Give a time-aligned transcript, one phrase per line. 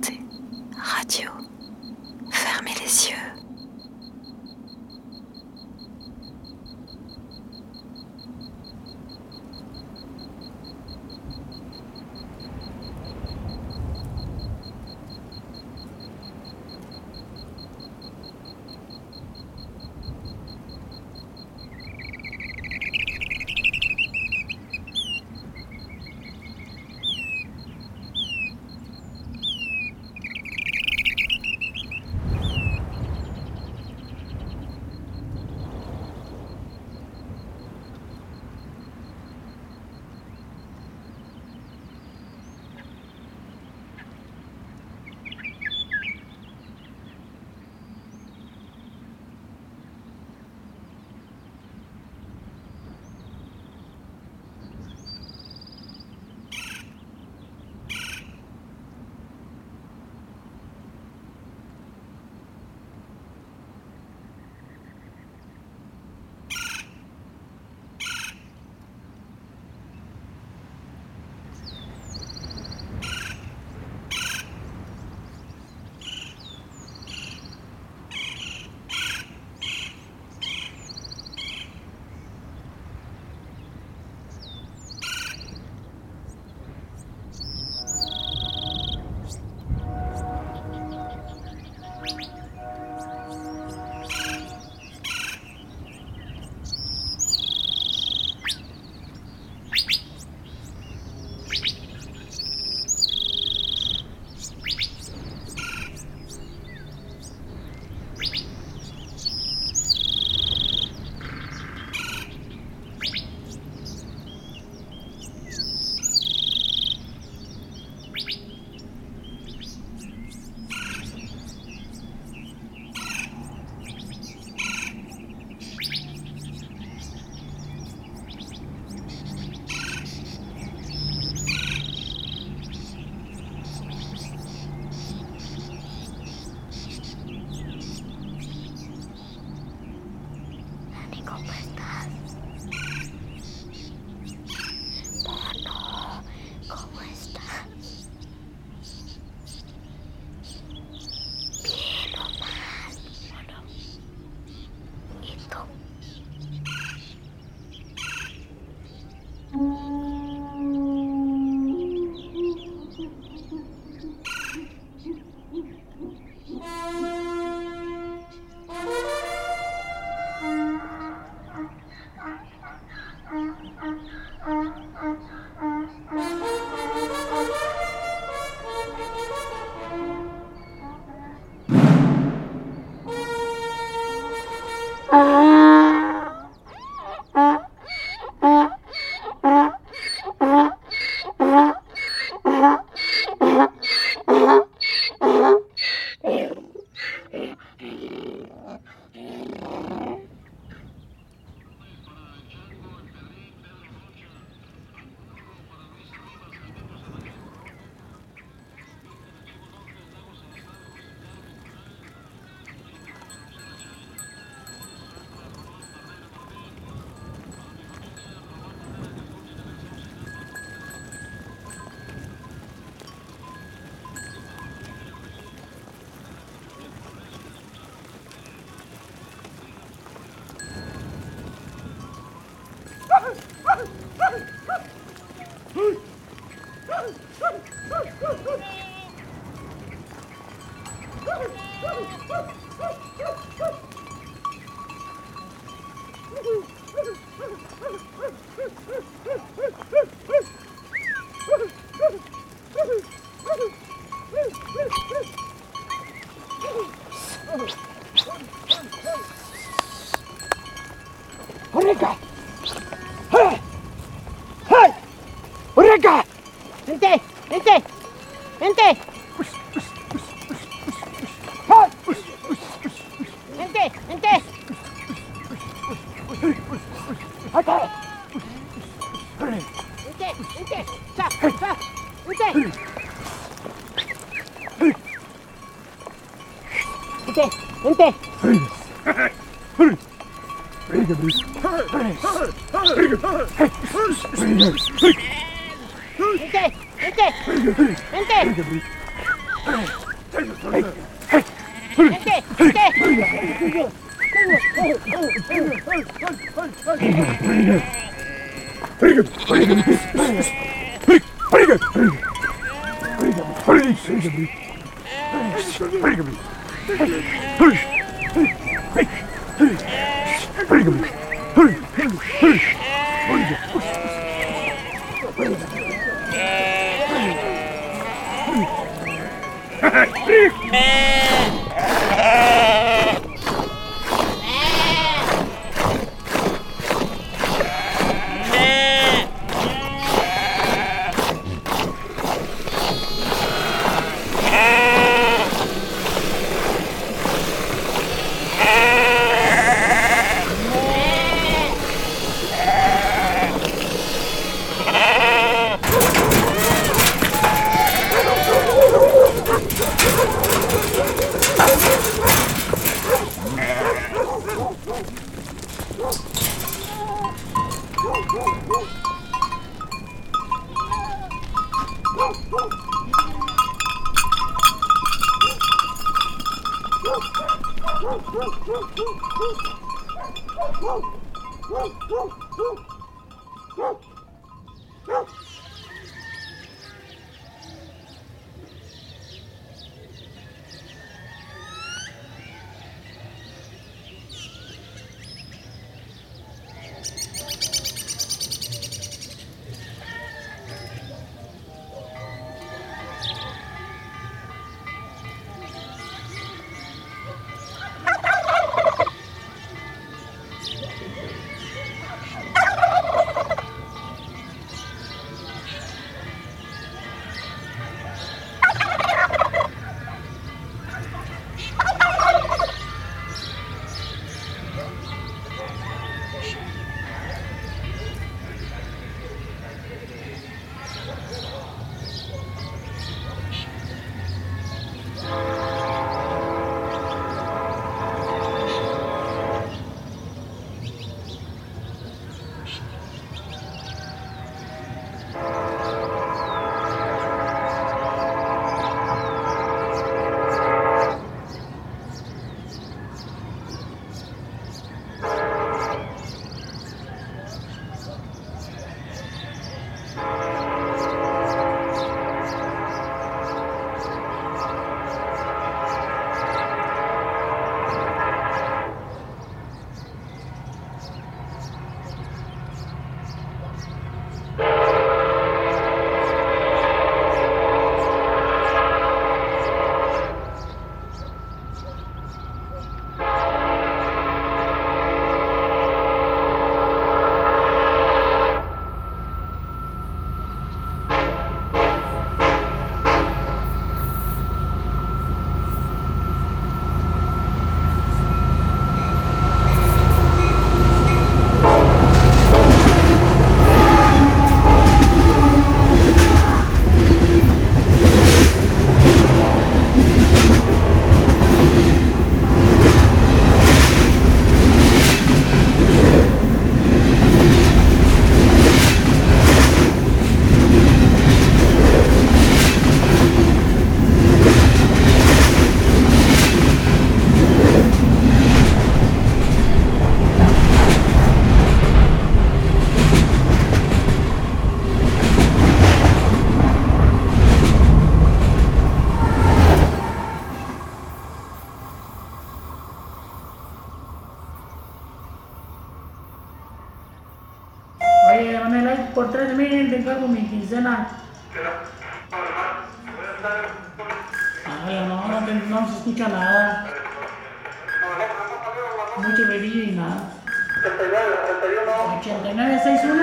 [0.00, 0.12] 在
[0.76, 1.24] 哈酒
[233.22, 233.88] run, run,
[234.18, 234.51] run.
[287.92, 288.10] 降りて、は
[288.54, 288.71] い
[330.72, 331.31] Hey!
[368.02, 368.42] Woo!
[550.48, 551.08] Quincena.
[554.86, 556.86] Ay, no, no, se escucha nada.
[559.16, 560.32] Mucho brillo y nada.
[562.18, 563.22] 8961,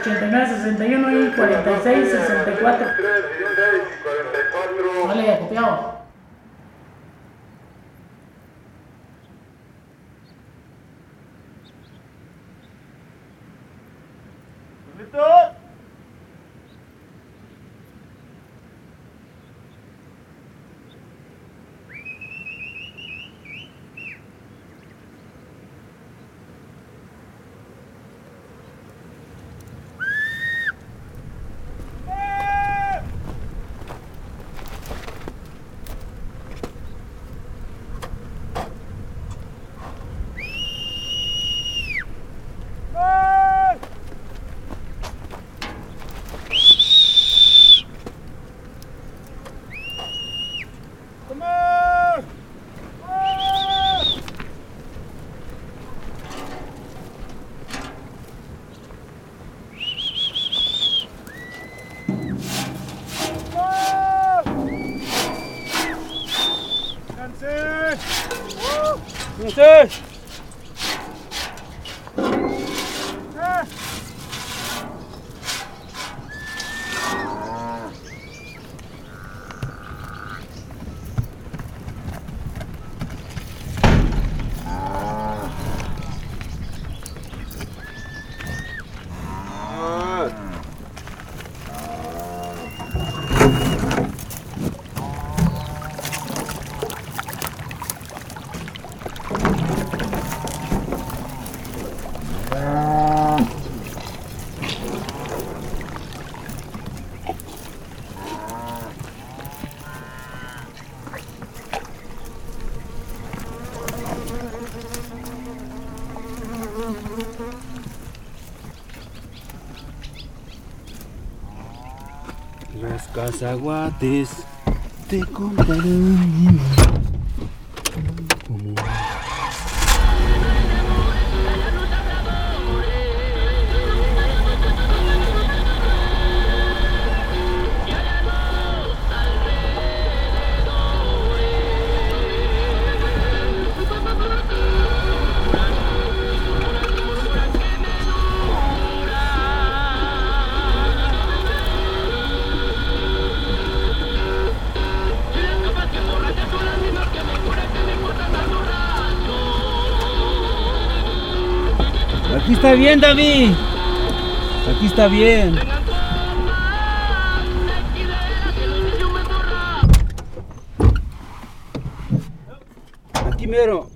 [0.00, 2.86] 8961 y 4664.
[5.06, 5.89] Vale, copiado.
[123.20, 124.30] Cazaguates
[125.08, 126.79] te contarán.
[162.70, 163.50] Está bien, David.
[164.76, 165.58] Aquí está bien.
[173.32, 173.90] Aquí mero.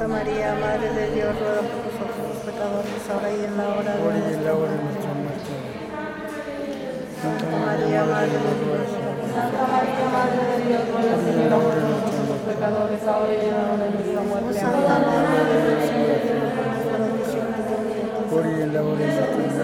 [0.00, 3.92] Santa María, Madre de Dios, ruega por nosotros los pecadores, ahora y en la hora
[3.92, 5.52] de nuestra muerte.
[7.20, 8.96] Santa María, Madre de Dios,
[9.28, 13.84] Santa María, Madre de Dios, ruega por nosotros los pecadores, ahora y en la hora
[13.84, 14.56] de nuestra muerte.
[14.56, 17.44] Santa Madre de Dios, Señor, por y bendición.
[18.32, 19.59] Por y en la hora de nuestra muerte.